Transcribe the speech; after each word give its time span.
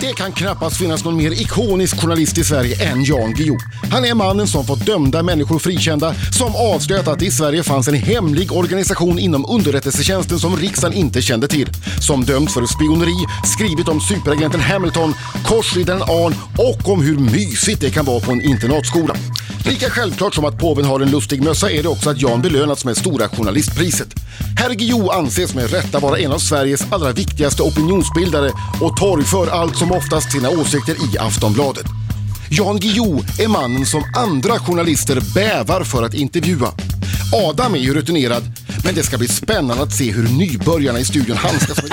Det 0.00 0.12
kan 0.12 0.32
knappast 0.32 0.76
finnas 0.76 1.04
någon 1.04 1.16
mer 1.16 1.30
ikonisk 1.30 2.00
journalist 2.00 2.38
i 2.38 2.44
Sverige 2.44 2.90
än 2.90 3.04
Jan 3.04 3.34
Guillou. 3.34 3.58
Han 3.90 4.04
är 4.04 4.14
mannen 4.14 4.46
som 4.46 4.66
fått 4.66 4.86
dömda 4.86 5.22
människor 5.22 5.58
frikända, 5.58 6.14
som 6.14 6.56
avslöjat 6.56 7.08
att 7.08 7.18
det 7.18 7.26
i 7.26 7.30
Sverige 7.30 7.62
fanns 7.62 7.88
en 7.88 7.94
hemlig 7.94 8.52
organisation 8.52 9.18
inom 9.18 9.46
underrättelsetjänsten 9.48 10.38
som 10.38 10.56
riksdagen 10.56 10.96
inte 10.96 11.22
kände 11.22 11.48
till. 11.48 11.68
Som 12.00 12.24
dömts 12.24 12.54
för 12.54 12.66
spioneri, 12.66 13.26
skrivit 13.44 13.88
om 13.88 14.00
superagenten 14.00 14.60
Hamilton, 14.60 15.14
korsriddaren 15.44 16.02
Arn 16.02 16.34
och 16.58 16.88
om 16.92 17.02
hur 17.02 17.18
mysigt 17.18 17.80
det 17.80 17.90
kan 17.90 18.04
vara 18.04 18.20
på 18.20 18.32
en 18.32 18.42
internatskola. 18.42 19.16
Lika 19.66 19.90
självklart 19.90 20.34
som 20.34 20.44
att 20.44 20.58
påven 20.58 20.84
har 20.84 21.00
en 21.00 21.10
lustig 21.10 21.42
mössa 21.42 21.70
är 21.70 21.82
det 21.82 21.88
också 21.88 22.10
att 22.10 22.22
Jan 22.22 22.42
belönats 22.42 22.84
med 22.84 22.96
Stora 22.96 23.28
Journalistpriset. 23.28 24.08
Herr 24.56 24.70
Guillou 24.74 25.10
anses 25.10 25.54
med 25.54 25.70
rätta 25.70 26.00
vara 26.00 26.18
en 26.18 26.32
av 26.32 26.38
Sveriges 26.38 26.92
allra 26.92 27.12
viktigaste 27.12 27.62
opinionsbildare 27.62 28.50
och 28.80 28.96
torgför 28.96 29.46
allt 29.46 29.76
som 29.76 29.92
oftast 29.92 30.32
sina 30.32 30.48
åsikter 30.48 30.92
i 30.94 31.18
Aftonbladet. 31.18 31.86
Jan 32.50 32.80
Guillou 32.80 33.18
är 33.38 33.48
mannen 33.48 33.86
som 33.86 34.02
andra 34.16 34.58
journalister 34.58 35.20
bävar 35.34 35.84
för 35.84 36.02
att 36.02 36.14
intervjua. 36.14 36.72
Adam 37.32 37.74
är 37.74 37.78
ju 37.78 37.94
rutinerad, 37.94 38.42
men 38.84 38.94
det 38.94 39.02
ska 39.02 39.18
bli 39.18 39.28
spännande 39.28 39.82
att 39.82 39.92
se 39.92 40.12
hur 40.12 40.28
nybörjarna 40.28 40.98
i 40.98 41.04
studion 41.04 41.36
handskas 41.36 41.82
med 41.82 41.90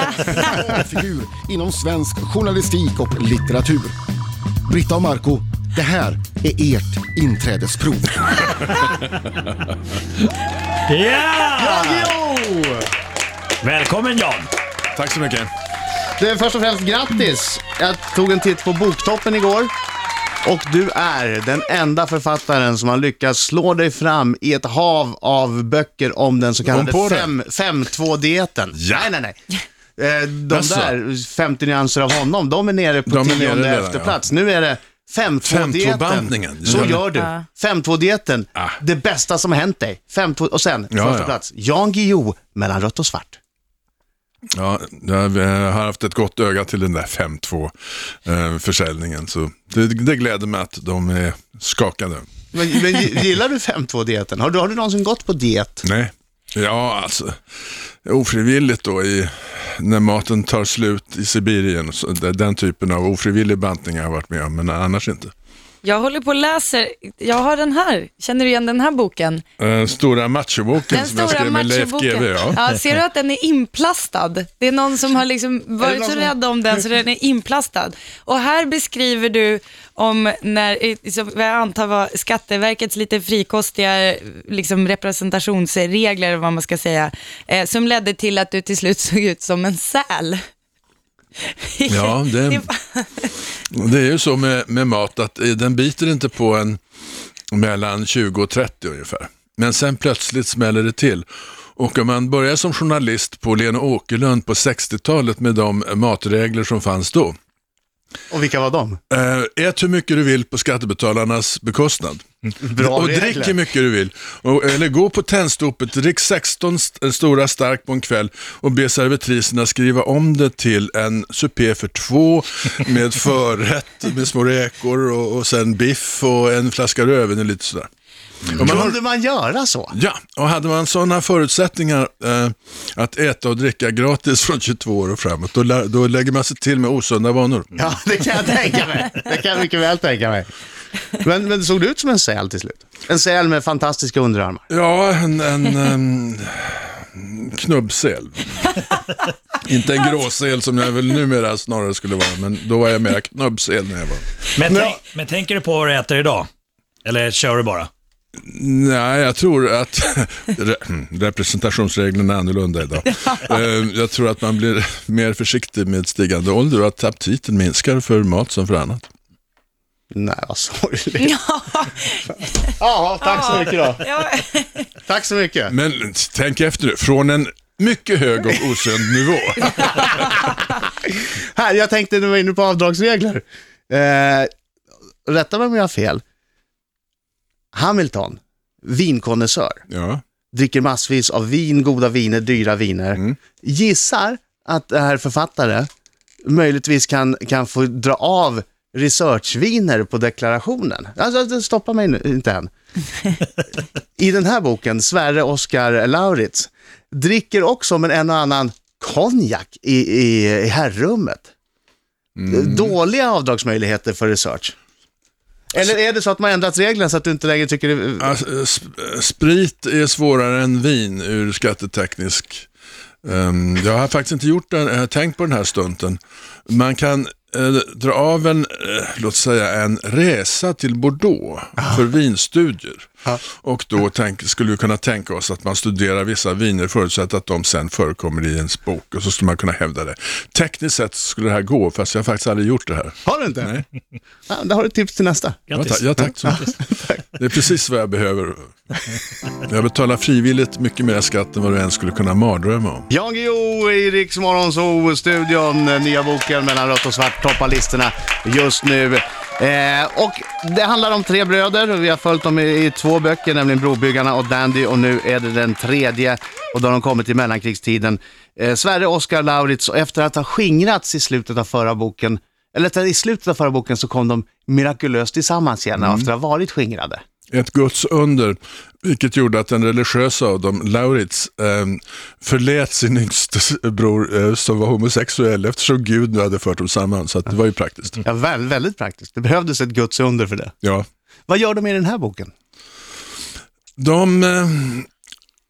denna 0.68 0.84
figur 0.90 1.22
inom 1.50 1.72
svensk 1.72 2.18
journalistik 2.34 3.00
och 3.00 3.22
litteratur. 3.22 3.82
Britta 4.72 4.96
och 4.96 5.02
Marco, 5.02 5.40
det 5.76 5.82
här 5.82 6.20
är 6.44 6.76
ert 6.76 7.18
inträdesprov. 7.22 8.06
Ja! 10.90 11.86
Välkommen 13.64 14.18
Jan! 14.18 14.34
Tack 14.98 15.12
så 15.12 15.20
mycket. 15.20 15.48
Du, 16.20 16.38
först 16.38 16.56
och 16.56 16.62
främst 16.62 16.82
grattis! 16.84 17.60
Jag 17.80 17.96
tog 18.16 18.32
en 18.32 18.40
titt 18.40 18.64
på 18.64 18.74
Boktoppen 18.74 19.36
igår. 19.36 19.68
Och 20.48 20.60
du 20.74 20.90
är 20.96 21.46
den 21.46 21.62
enda 21.70 22.08
författaren 22.08 22.78
som 22.78 22.90
har 22.90 22.98
lyckats 22.98 23.40
slå 23.40 23.74
dig 23.74 23.92
fram 23.92 24.36
i 24.42 24.54
ett 24.54 24.66
hav 24.66 25.18
av 25.22 25.64
böcker 25.64 26.20
om 26.20 26.40
den 26.40 26.54
så 26.54 26.64
kallade 26.64 26.92
på 26.92 27.10
det. 27.10 27.16
5-2-dieten. 27.16 28.72
Ja. 28.76 28.98
Nej, 29.12 29.22
nej, 29.22 29.34
nej. 29.48 29.60
Eh, 30.22 30.28
De 30.28 30.56
Jaså? 30.56 30.76
där 30.76 31.26
50 31.36 31.66
nyanser 31.66 32.02
av 32.02 32.12
honom, 32.14 32.50
de 32.50 32.70
är 32.70 32.74
nere 32.74 33.04
på 33.04 33.10
De 33.10 33.18
är 33.18 33.36
nere 33.36 33.38
tionde 33.40 33.70
redan, 33.70 33.86
efter 33.86 34.00
ja. 34.00 34.04
plats. 34.04 34.32
Nu 34.32 34.52
är 34.52 34.62
det 34.62 34.78
5-2-dieten. 35.12 36.00
5-2-bantningen. 36.00 36.66
Så 36.66 36.78
Ja. 36.78 36.86
gör 36.86 37.10
du. 37.10 37.20
5-2-dieten, 37.68 38.46
Ah. 38.54 38.70
det 38.82 38.96
bästa 38.96 39.38
som 39.38 39.52
har 39.52 39.60
hänt 39.60 39.80
dig. 39.80 40.02
5-2, 40.16 40.48
och 40.48 40.62
sen, 40.62 40.88
Ja, 40.92 41.04
första 41.04 41.20
ja. 41.20 41.26
plats, 41.26 41.52
Jan 41.56 41.92
Guillou, 41.92 42.34
mellan 42.56 42.82
rött 42.82 43.00
och 43.00 43.06
svart. 43.06 43.40
Ja, 44.58 44.80
jag 45.02 45.38
eh, 45.38 45.48
har 45.48 45.86
haft 45.86 46.04
ett 46.04 46.14
gott 46.14 46.40
öga 46.40 46.66
till 46.66 46.80
den 46.80 46.94
där 46.94 47.06
5-2 47.06 47.70
eh. 48.24 49.28
Så 49.28 49.52
det, 49.74 49.88
det 49.88 50.16
gläder 50.16 50.48
mig 50.48 50.62
att 50.62 50.78
de 50.82 51.10
är 51.10 51.34
skakade. 51.60 52.16
Men, 52.52 52.82
men 52.82 53.02
gillar 53.02 53.50
du 53.50 53.58
5-2-dieten? 53.58 54.40
Har 54.42 54.50
du, 54.50 54.60
har 54.60 54.68
du 54.68 54.76
någonsin 54.76 55.04
gått 55.04 55.26
på 55.26 55.34
diet? 55.34 55.82
Nej, 55.86 56.12
ja 56.56 57.00
alltså 57.04 57.34
ofrivilligt 58.10 58.84
då 58.84 59.04
i, 59.04 59.30
när 59.80 60.00
maten 60.00 60.44
tar 60.44 60.66
slut 60.66 61.18
i 61.18 61.26
Sibirien. 61.26 61.94
Så 61.94 62.08
den 62.12 62.56
typen 62.56 62.92
av 62.92 63.06
ofrivillig 63.06 63.58
bantning 63.58 63.98
har 63.98 64.04
jag 64.04 64.12
varit 64.12 64.30
med 64.30 64.44
om, 64.44 64.56
men 64.56 64.70
annars 64.70 65.10
inte. 65.10 65.28
Jag 65.86 66.00
håller 66.00 66.20
på 66.20 66.30
och 66.30 66.36
läser, 66.36 66.88
jag 67.18 67.36
har 67.36 67.58
den 67.58 67.72
här, 67.72 68.08
känner 68.22 68.46
du 68.46 68.50
igen 68.52 68.66
den 68.66 68.82
här 68.82 68.92
boken? 68.92 69.42
Eh, 69.62 69.86
stora 69.86 70.28
machoboken 70.28 70.98
Den 70.98 71.08
som 71.08 71.18
jag 71.18 71.30
stora 71.30 71.40
skrev 71.40 71.52
med 71.52 71.66
Leif. 71.66 71.90
GW. 71.92 72.26
Ja. 72.26 72.54
Ja, 72.58 72.78
ser 72.78 72.96
du 72.96 73.02
att 73.02 73.14
den 73.14 73.32
är 73.32 73.46
inplastad? 73.46 74.28
Det 74.58 74.68
är 74.68 74.72
någon 74.72 74.98
som 74.98 75.16
har 75.16 75.26
liksom 75.26 75.64
varit 75.66 76.06
så 76.06 76.12
som- 76.12 76.20
rädd 76.20 76.46
om 76.46 76.64
den 76.64 76.84
så 76.84 76.90
den 76.90 77.08
är 77.08 77.24
inplastad. 77.24 77.92
Och 78.20 78.40
här 78.40 78.66
beskriver 78.66 79.30
du 79.30 79.60
om 79.94 80.34
när, 80.42 81.10
som 81.12 81.32
jag 81.36 81.48
antar 81.48 81.88
var 81.88 82.10
Skatteverkets 82.16 82.96
lite 82.96 83.22
frikostiga 83.22 84.16
liksom 84.50 84.88
representationsregler, 84.88 86.36
vad 86.36 86.54
man 86.54 86.62
ska 86.64 86.78
säga, 86.78 87.12
eh, 87.48 87.66
som 87.66 87.88
ledde 87.88 88.14
till 88.14 88.38
att 88.38 88.52
du 88.52 88.62
till 88.62 88.78
slut 88.78 89.00
såg 89.00 89.20
ut 89.20 89.42
som 89.42 89.66
en 89.66 89.78
säl. 89.78 90.38
Ja, 91.78 92.26
det, 92.32 92.62
det 93.70 94.00
är 94.00 94.12
ju 94.12 94.20
så 94.20 94.38
med, 94.38 94.70
med 94.70 94.88
mat 94.88 95.20
att 95.20 95.40
eh, 95.40 95.48
den 95.48 95.76
biter 95.76 96.08
inte 96.08 96.30
på 96.30 96.56
en 96.56 96.78
mellan 97.52 98.06
20 98.06 98.44
och 98.44 98.50
30 98.50 98.88
ungefär. 98.88 99.28
Men 99.58 99.74
sen 99.74 99.96
plötsligt 99.96 100.48
smäller 100.48 100.84
det 100.84 100.94
till. 100.94 101.26
Och 101.76 101.98
om 101.98 102.08
man 102.08 102.30
börjar 102.30 102.56
som 102.56 102.74
journalist 102.74 103.42
på 103.42 103.56
Lena 103.56 103.80
Åkerlund 103.80 104.46
på 104.46 104.54
60-talet 104.54 105.40
med 105.40 105.56
de 105.56 105.84
matregler 105.96 106.64
som 106.64 106.82
fanns 106.82 107.12
då. 107.12 107.36
Och 108.32 108.44
vilka 108.44 108.60
var 108.60 108.72
de? 108.72 108.98
Eh, 109.14 109.68
ät 109.68 109.84
hur 109.84 109.88
mycket 109.88 110.18
du 110.18 110.24
vill 110.24 110.46
på 110.46 110.58
skattebetalarnas 110.58 111.62
bekostnad. 111.62 112.24
Bra 112.60 112.90
och 112.98 113.08
regler. 113.08 113.22
drick 113.34 113.48
hur 113.48 113.54
mycket 113.54 113.74
du 113.74 113.90
vill. 113.90 114.14
Och, 114.42 114.66
eller 114.66 114.88
gå 114.88 115.10
på 115.10 115.22
tändstopet, 115.22 115.94
drick 115.94 116.20
16 116.20 116.76
st- 116.76 117.12
stora 117.14 117.48
stark 117.48 117.86
på 117.86 117.94
en 117.94 118.02
kväll 118.02 118.30
och 118.38 118.72
be 118.72 118.90
servitriserna 118.90 119.66
skriva 119.66 120.02
om 120.04 120.38
det 120.38 120.58
till 120.58 120.92
en 120.94 121.26
supé 121.30 121.76
för 121.76 121.88
två 121.88 122.44
med 122.88 123.14
förrätt 123.24 124.16
med 124.16 124.28
små 124.28 124.44
räkor 124.44 125.12
och, 125.12 125.38
och 125.38 125.48
sen 125.48 125.76
biff 125.78 126.24
och 126.24 126.54
en 126.54 126.72
flaska 126.72 127.06
rödvin 127.06 127.40
och 127.40 127.46
lite 127.46 127.66
sådär. 127.66 127.88
Har, 128.60 128.68
Kunde 128.84 129.02
man 129.02 129.22
göra 129.22 129.66
så? 129.66 129.92
ja, 129.96 130.20
och 130.36 130.50
hade 130.50 130.68
man 130.68 130.88
sådana 130.88 131.22
förutsättningar 131.22 132.08
eh, 132.24 132.50
att 132.96 133.18
äta 133.18 133.50
och 133.50 133.58
dricka 133.58 133.92
gratis 133.92 134.42
från 134.42 134.60
22 134.60 135.00
år 135.00 135.12
och 135.12 135.20
framåt, 135.20 135.54
då, 135.54 135.64
då 135.88 136.08
lägger 136.08 136.32
man 136.32 136.44
sig 136.44 136.58
till 136.58 136.80
med 136.80 136.90
osunda 136.92 137.32
vanor. 137.32 137.64
Ja, 137.70 138.00
det 138.06 138.18
kan 138.18 138.36
jag 138.36 138.46
tänka 138.46 138.88
mig. 138.88 139.12
Det 139.24 139.38
kan 139.42 139.52
jag 139.52 139.60
mycket 139.62 139.80
väl 139.80 139.98
tänka 139.98 140.30
mig. 140.30 140.46
Men, 141.26 141.48
men 141.48 141.64
såg 141.64 141.82
du 141.82 141.88
ut 141.88 142.00
som 142.00 142.10
en 142.10 142.20
säl 142.20 142.50
till 142.50 142.60
slut? 142.60 142.86
En 143.10 143.20
säl 143.20 143.48
med 143.48 143.64
fantastiska 143.64 144.20
underarmar. 144.20 144.64
Ja, 144.70 145.14
en, 145.14 145.42
en, 145.42 145.66
en 145.76 146.40
knubbsel. 147.58 148.30
Inte 149.68 149.94
en 149.96 150.12
gråsel 150.12 150.62
som 150.62 150.78
jag 150.78 150.92
väl 150.92 151.08
numera 151.14 151.58
snarare 151.58 151.94
skulle 151.94 152.16
vara, 152.16 152.28
men 152.40 152.60
då 152.68 152.80
var 152.80 152.90
jag 152.90 153.02
mer 153.02 153.22
knubbsel 153.22 153.88
när 153.90 154.00
jag 154.00 154.06
var. 154.06 154.18
Men, 154.60 154.76
tänk, 154.76 154.96
men 155.16 155.28
tänker 155.28 155.56
du 155.56 155.62
på 155.62 155.72
vad 155.80 155.88
du 155.88 155.96
äter 155.96 156.18
idag? 156.18 156.48
Eller 157.06 157.32
kör 157.32 157.58
du 157.58 157.64
bara? 157.64 157.88
Nej, 158.62 159.22
jag 159.22 159.36
tror 159.36 159.74
att 159.74 159.90
re- 160.46 161.08
representationsreglerna 161.20 162.34
är 162.34 162.38
annorlunda 162.38 162.84
idag. 162.84 163.02
Eh, 163.50 163.58
Jag 163.94 164.12
tror 164.12 164.30
att 164.30 164.42
man 164.42 164.58
blir 164.58 164.86
mer 165.06 165.34
försiktig 165.34 165.88
med 165.88 166.08
stigande 166.08 166.52
ålder 166.52 166.82
och 166.82 166.88
att 166.88 167.04
aptiten 167.04 167.58
minskar 167.58 168.00
för 168.00 168.24
mat 168.24 168.52
som 168.52 168.68
för 168.68 168.76
annat. 168.76 169.10
Nej, 170.16 170.36
vad 170.48 170.58
sorgligt. 170.58 171.32
Ja, 172.80 173.20
tack 173.24 173.46
så 173.46 173.60
mycket 173.60 173.74
då. 173.74 173.96
Ja, 174.08 174.30
Tack 175.08 175.26
så 175.26 175.36
mycket. 175.36 175.74
Men 175.74 175.92
tänk 176.34 176.62
efter 176.62 176.86
nu, 176.88 176.96
från 176.98 177.30
en 177.30 177.48
mycket 177.78 178.20
hög 178.20 178.46
och 178.46 178.52
osund 178.72 179.14
nivå. 179.14 179.38
Här, 181.56 181.74
jag 181.74 181.90
tänkte 181.90 182.16
när 182.20 182.28
vi 182.28 182.32
var 182.32 182.38
inne 182.38 182.54
på 182.54 182.64
avdragsregler. 182.64 183.42
Eh, 183.94 184.48
rätta 185.34 185.58
mig 185.58 185.68
om 185.68 185.76
jag 185.76 185.84
har 185.84 185.88
fel. 185.88 186.22
Hamilton, 187.76 188.40
vinkonnässör, 188.82 189.72
Ja. 189.88 190.22
dricker 190.58 190.82
massvis 190.82 191.30
av 191.30 191.50
vin, 191.50 191.84
goda 191.84 192.10
viner, 192.10 192.40
dyra 192.42 192.76
viner. 192.76 193.36
Gissar 193.62 194.38
att 194.66 194.88
det 194.90 195.00
här 195.00 195.18
författare 195.18 195.86
möjligtvis 196.46 197.06
kan, 197.06 197.38
kan 197.48 197.68
få 197.68 197.82
dra 197.86 198.14
av 198.14 198.64
researchviner 198.98 200.04
på 200.04 200.18
deklarationen. 200.18 201.08
Alltså, 201.18 201.46
det 201.46 201.62
stoppar 201.62 201.94
mig 201.94 202.08
nu, 202.08 202.22
inte 202.26 202.52
än. 202.52 202.70
I 204.18 204.32
den 204.32 204.46
här 204.46 204.62
boken, 204.62 205.02
Sverre 205.02 205.44
Oskar 205.44 206.08
Lauritz, 206.08 206.70
dricker 207.12 207.64
också 207.64 207.98
men 207.98 208.12
en 208.12 208.30
och 208.30 208.36
annan 208.36 208.72
konjak 209.14 209.78
i, 209.82 209.96
i, 209.96 210.46
i 210.46 210.68
herrrummet. 210.68 211.42
Dåliga 212.78 213.32
avdragsmöjligheter 213.32 214.14
för 214.14 214.28
research. 214.28 214.76
Eller 215.76 215.98
är 215.98 216.14
det 216.14 216.22
så 216.22 216.30
att 216.30 216.40
man 216.40 216.52
ändrat 216.52 216.78
reglerna 216.78 217.10
så 217.10 217.18
att 217.18 217.24
du 217.24 217.32
inte 217.32 217.48
längre 217.48 217.68
tycker 217.68 217.88
det... 217.88 218.26
Alltså, 218.26 218.46
sp- 218.46 219.22
sprit 219.22 219.86
är 219.86 220.08
svårare 220.08 220.64
än 220.64 220.82
vin 220.82 221.22
ur 221.22 221.52
skatteteknisk. 221.52 222.68
Um, 223.28 223.78
jag 223.78 223.98
har 223.98 224.08
faktiskt 224.08 224.32
inte 224.32 224.48
gjort 224.48 224.72
den, 224.72 224.88
jag 224.88 224.98
har 224.98 225.08
tänkt 225.08 225.38
på 225.38 225.44
den 225.44 225.52
här 225.52 225.64
stunden. 225.64 226.18
Man 226.70 226.96
kan 226.96 227.28
dra 227.96 228.14
av 228.14 228.48
en, 228.48 228.60
eh, 228.60 229.08
låt 229.18 229.36
säga 229.36 229.84
en 229.84 229.98
resa 230.04 230.74
till 230.74 230.96
Bordeaux 230.96 231.64
för 231.96 232.04
vinstudier. 232.04 232.96
Och 233.62 233.86
då 233.88 234.10
tänk, 234.10 234.44
skulle 234.44 234.72
vi 234.72 234.78
kunna 234.78 234.98
tänka 234.98 235.36
oss 235.36 235.52
att 235.52 235.64
man 235.64 235.76
studerar 235.76 236.24
vissa 236.24 236.54
viner 236.54 236.88
förutsatt 236.88 237.34
att 237.34 237.46
de 237.46 237.64
sen 237.64 237.90
förekommer 237.90 238.48
i 238.48 238.56
ens 238.56 238.86
bok 238.86 239.16
och 239.16 239.24
så 239.24 239.32
skulle 239.32 239.46
man 239.46 239.58
kunna 239.58 239.72
hävda 239.72 240.04
det. 240.04 240.16
Tekniskt 240.58 240.96
sett 240.96 241.16
skulle 241.16 241.48
det 241.48 241.54
här 241.54 241.62
gå, 241.62 241.92
fast 241.92 242.16
jag 242.16 242.20
har 242.20 242.24
faktiskt 242.24 242.48
aldrig 242.48 242.68
gjort 242.68 242.88
det 242.88 242.96
här. 242.96 243.12
Har 243.24 243.40
du 243.40 243.46
inte? 243.46 243.64
Nej. 243.66 244.02
Ja, 244.48 244.56
då 244.64 244.76
har 244.76 244.84
du 244.84 244.90
tips 244.90 245.16
till 245.16 245.26
nästa. 245.26 245.54
Ja, 245.66 245.78
Grattis. 245.78 246.00
ta, 246.00 246.06
ja, 246.06 246.14
tack 246.14 246.38
så 246.38 246.48
mycket. 246.48 246.78
Det 247.40 247.46
är 247.46 247.50
precis 247.50 247.90
vad 247.90 248.00
jag 248.00 248.10
behöver. 248.10 248.56
Jag 249.72 249.84
betalar 249.84 250.18
frivilligt 250.18 250.80
mycket 250.80 251.06
mer 251.06 251.22
skatt 251.22 251.56
än 251.56 251.64
vad 251.64 251.72
du 251.72 251.78
ens 251.78 251.94
skulle 251.94 252.12
kunna 252.12 252.34
mardrömma 252.34 252.92
om. 252.92 253.06
Jan 253.10 253.34
Guillou 253.34 253.92
i 253.92 254.12
Rix 254.12 254.38
studion 255.20 255.86
Nya 255.86 256.24
boken 256.24 256.66
mellan 256.66 256.88
rött 256.88 257.06
och 257.06 257.14
svart 257.14 257.42
toppar 257.44 257.68
listorna 257.68 258.12
just 258.46 258.84
nu. 258.84 259.20
Eh, 259.60 260.24
och 260.24 260.32
det 260.76 260.84
handlar 260.84 261.12
om 261.12 261.24
tre 261.24 261.46
bröder. 261.46 261.88
Vi 261.88 262.10
har 262.10 262.18
följt 262.18 262.44
dem 262.44 262.60
i, 262.60 262.86
i 262.86 262.92
två 262.92 263.20
böcker, 263.20 263.54
nämligen 263.54 263.80
Brobyggarna 263.80 264.36
och 264.36 264.46
Dandy 264.46 264.86
och 264.86 265.00
nu 265.00 265.20
är 265.26 265.40
det 265.40 265.52
den 265.52 265.76
tredje 265.76 266.38
och 266.74 266.82
då 266.82 266.88
har 266.88 266.92
de 266.92 267.02
kommit 267.02 267.30
i 267.30 267.34
mellankrigstiden. 267.34 268.20
Eh, 268.60 268.76
Sverre 268.76 269.08
Oskar 269.08 269.44
Lauritz 269.44 269.90
och 269.90 269.98
efter 269.98 270.22
att 270.22 270.36
ha 270.36 270.44
skingrats 270.44 271.16
i 271.16 271.20
slutet 271.20 271.58
av 271.58 271.64
förra 271.64 271.96
boken, 271.96 272.40
eller 272.78 273.06
i 273.06 273.14
slutet 273.14 273.48
av 273.48 273.54
förra 273.54 273.72
boken 273.72 273.98
så 273.98 274.08
kom 274.08 274.28
de 274.28 274.44
mirakulöst 274.68 275.34
tillsammans 275.34 275.88
igen 275.88 276.04
efter 276.04 276.34
att 276.34 276.42
ha 276.42 276.50
varit 276.50 276.72
skingrade. 276.72 277.20
Ett 277.54 277.72
Guds 277.72 278.06
under, 278.06 278.56
vilket 279.02 279.38
gjorde 279.38 279.60
att 279.60 279.68
den 279.68 279.84
religiösa 279.84 280.46
av 280.46 280.62
dem, 280.62 280.82
Lauritz, 280.86 281.48
eh, 281.60 281.86
förlät 282.42 282.94
sin 282.94 283.18
yngste 283.18 283.60
bror 283.90 284.42
eh, 284.42 284.56
som 284.56 284.80
var 284.80 284.88
homosexuell 284.88 285.66
eftersom 285.66 286.04
Gud 286.04 286.34
nu 286.34 286.40
hade 286.40 286.60
fört 286.60 286.78
dem 286.78 286.88
samman. 286.88 287.28
Så 287.28 287.40
det 287.40 287.56
var 287.56 287.66
ju 287.66 287.72
praktiskt. 287.72 288.18
Ja, 288.26 288.34
väl, 288.34 288.68
väldigt 288.68 288.98
praktiskt. 288.98 289.36
Det 289.36 289.42
behövdes 289.42 289.82
ett 289.82 289.90
Guds 289.90 290.20
under 290.20 290.48
för 290.48 290.56
det. 290.56 290.72
Ja. 290.80 291.06
Vad 291.46 291.58
gör 291.58 291.74
de 291.74 291.88
i 291.88 291.94
den 291.94 292.06
här 292.06 292.18
boken? 292.18 292.52
De 293.96 294.44
eh, 294.44 294.68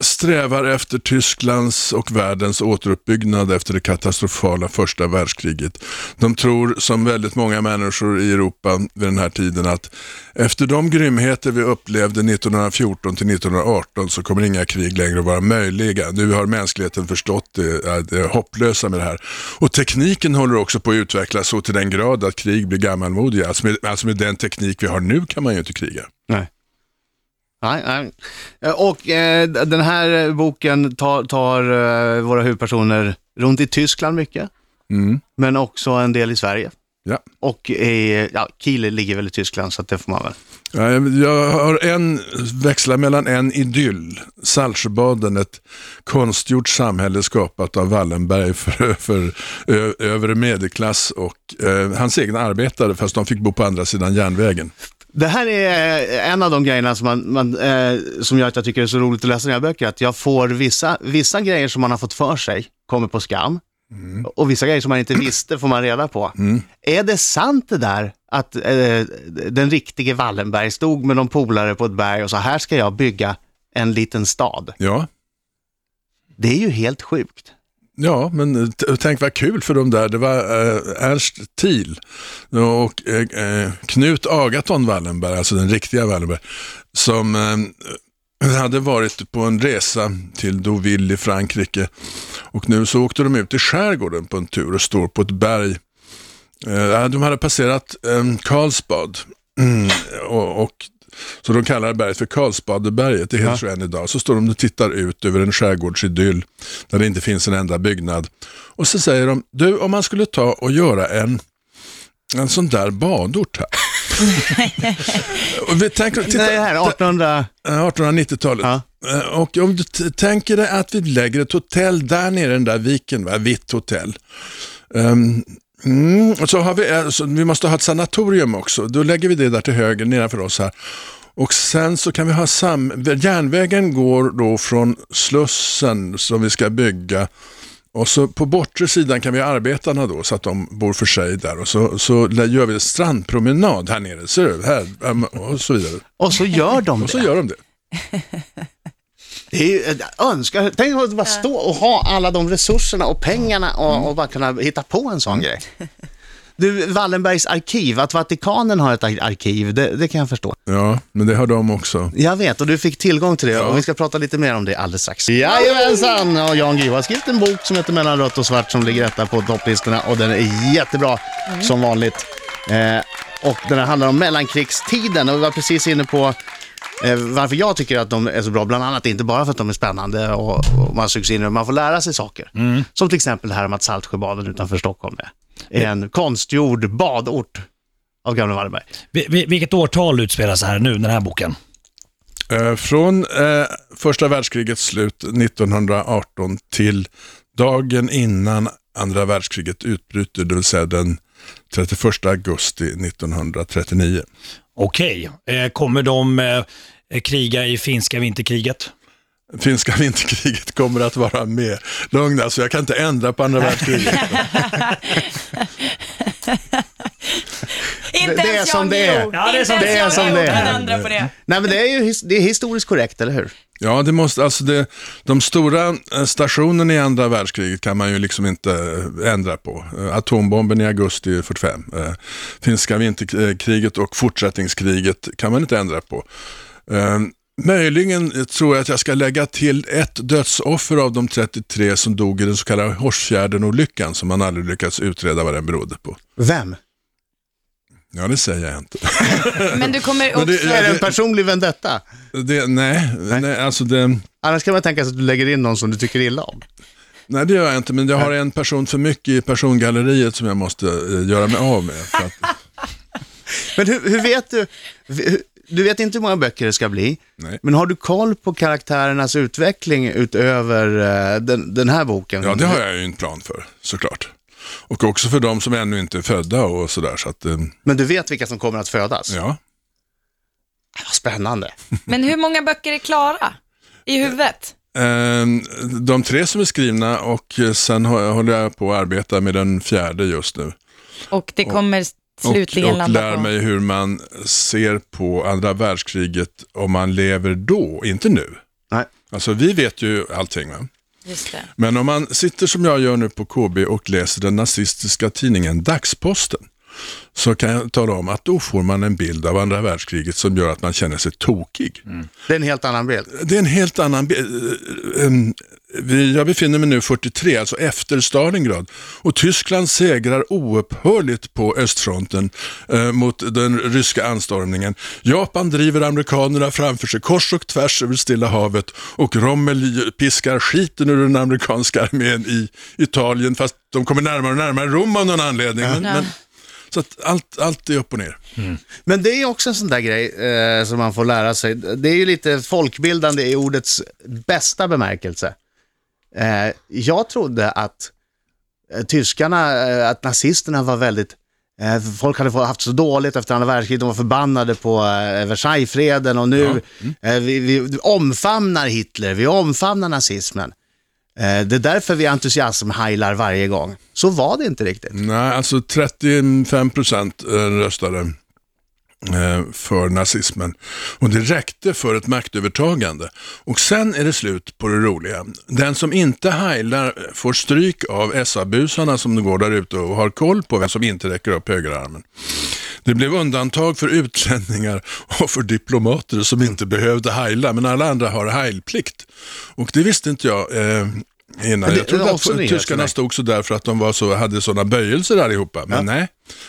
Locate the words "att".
9.65-9.95, 15.19-15.25, 20.91-20.95, 22.23-22.35, 39.81-39.87, 58.47-58.55, 59.23-59.27, 59.87-60.01, 68.31-68.55, 120.67-120.95, 140.35-140.43, 151.03-151.11, 157.99-158.13, 177.99-178.09, 179.51-179.57, 183.73-183.83, 211.01-211.15, 238.81-238.89, 255.11-255.17, 262.25-262.33, 277.29-277.45, 278.79-278.89, 288.93-288.99, 308.29-308.45, 310.69-310.81, 336.99-337.23, 347.71-348.11, 350.09-350.23, 392.31-392.55, 393.75-393.83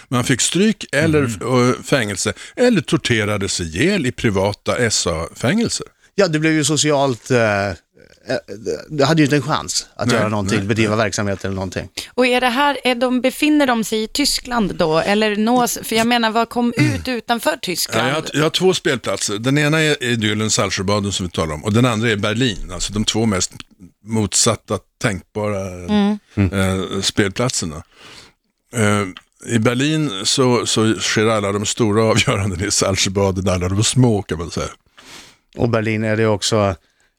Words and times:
man 0.08 0.24
fick 0.24 0.40
stryk 0.40 0.84
eller 0.92 1.18
Mm. 1.42 1.82
fängelse 1.82 2.32
eller 2.56 2.80
torterades 2.80 3.60
ihjäl 3.60 4.06
i 4.06 4.12
privata 4.12 4.90
SA-fängelser. 4.90 5.86
Ja, 6.14 6.28
det 6.28 6.38
blev 6.38 6.52
ju 6.52 6.64
socialt... 6.64 7.30
Eh, 7.30 7.38
eh, 8.28 8.36
det 8.90 9.04
hade 9.04 9.22
ju 9.22 9.24
inte 9.24 9.36
en 9.36 9.42
chans 9.42 9.86
att 9.96 10.06
Nej, 10.06 10.16
göra 10.16 10.28
någonting, 10.28 10.58
nej, 10.58 10.66
bedriva 10.66 10.96
verksamhet 10.96 11.44
eller 11.44 11.54
någonting. 11.54 11.88
Och 12.14 12.26
är 12.26 12.40
det 12.40 12.48
här, 12.48 12.78
är 12.84 12.94
de, 12.94 13.20
befinner 13.20 13.66
de 13.66 13.84
sig 13.84 14.02
i 14.02 14.06
Tyskland 14.08 14.74
då? 14.74 14.98
Eller 14.98 15.36
nås, 15.36 15.78
för 15.82 15.96
jag 15.96 16.06
menar, 16.06 16.30
vad 16.30 16.48
kom 16.48 16.72
ut 16.76 17.08
utanför 17.08 17.50
Ja, 17.50 17.58
Tyskland? 17.62 18.08
jag, 18.08 18.14
har, 18.14 18.24
jag 18.32 18.42
har 18.42 18.50
två 18.50 18.74
spelplatser. 18.74 19.38
Den 19.38 19.58
ena 19.58 19.80
är 19.80 20.02
idyllen 20.02 20.50
Saltsjöbaden 20.50 21.12
som 21.12 21.26
vi 21.26 21.32
talar 21.32 21.54
om 21.54 21.64
och 21.64 21.72
den 21.72 21.84
andra 21.84 22.10
är 22.10 22.16
Berlin. 22.16 22.70
Alltså 22.72 22.92
de 22.92 23.04
två 23.04 23.26
mest 23.26 23.52
motsatta 24.04 24.78
tänkbara 25.02 25.84
eh, 26.36 27.00
spelplatserna. 27.02 27.82
Eh, 28.74 29.02
I 29.54 29.58
Berlin 29.58 30.10
så, 30.24 30.66
så 30.66 30.94
sker 30.94 31.26
alla 31.26 31.52
de 31.52 31.66
stora 31.66 32.04
avgöranden 32.04 32.64
i 32.64 32.70
Saltsjöbaden, 32.70 33.48
alla 33.48 33.68
de 33.68 33.84
små 33.84 34.22
kan 34.22 34.38
man 34.38 34.50
säga. 34.50 34.68
Och 35.56 35.68
Berlin 35.68 36.04
är 36.04 36.16
det 36.16 36.26
också 36.26 36.74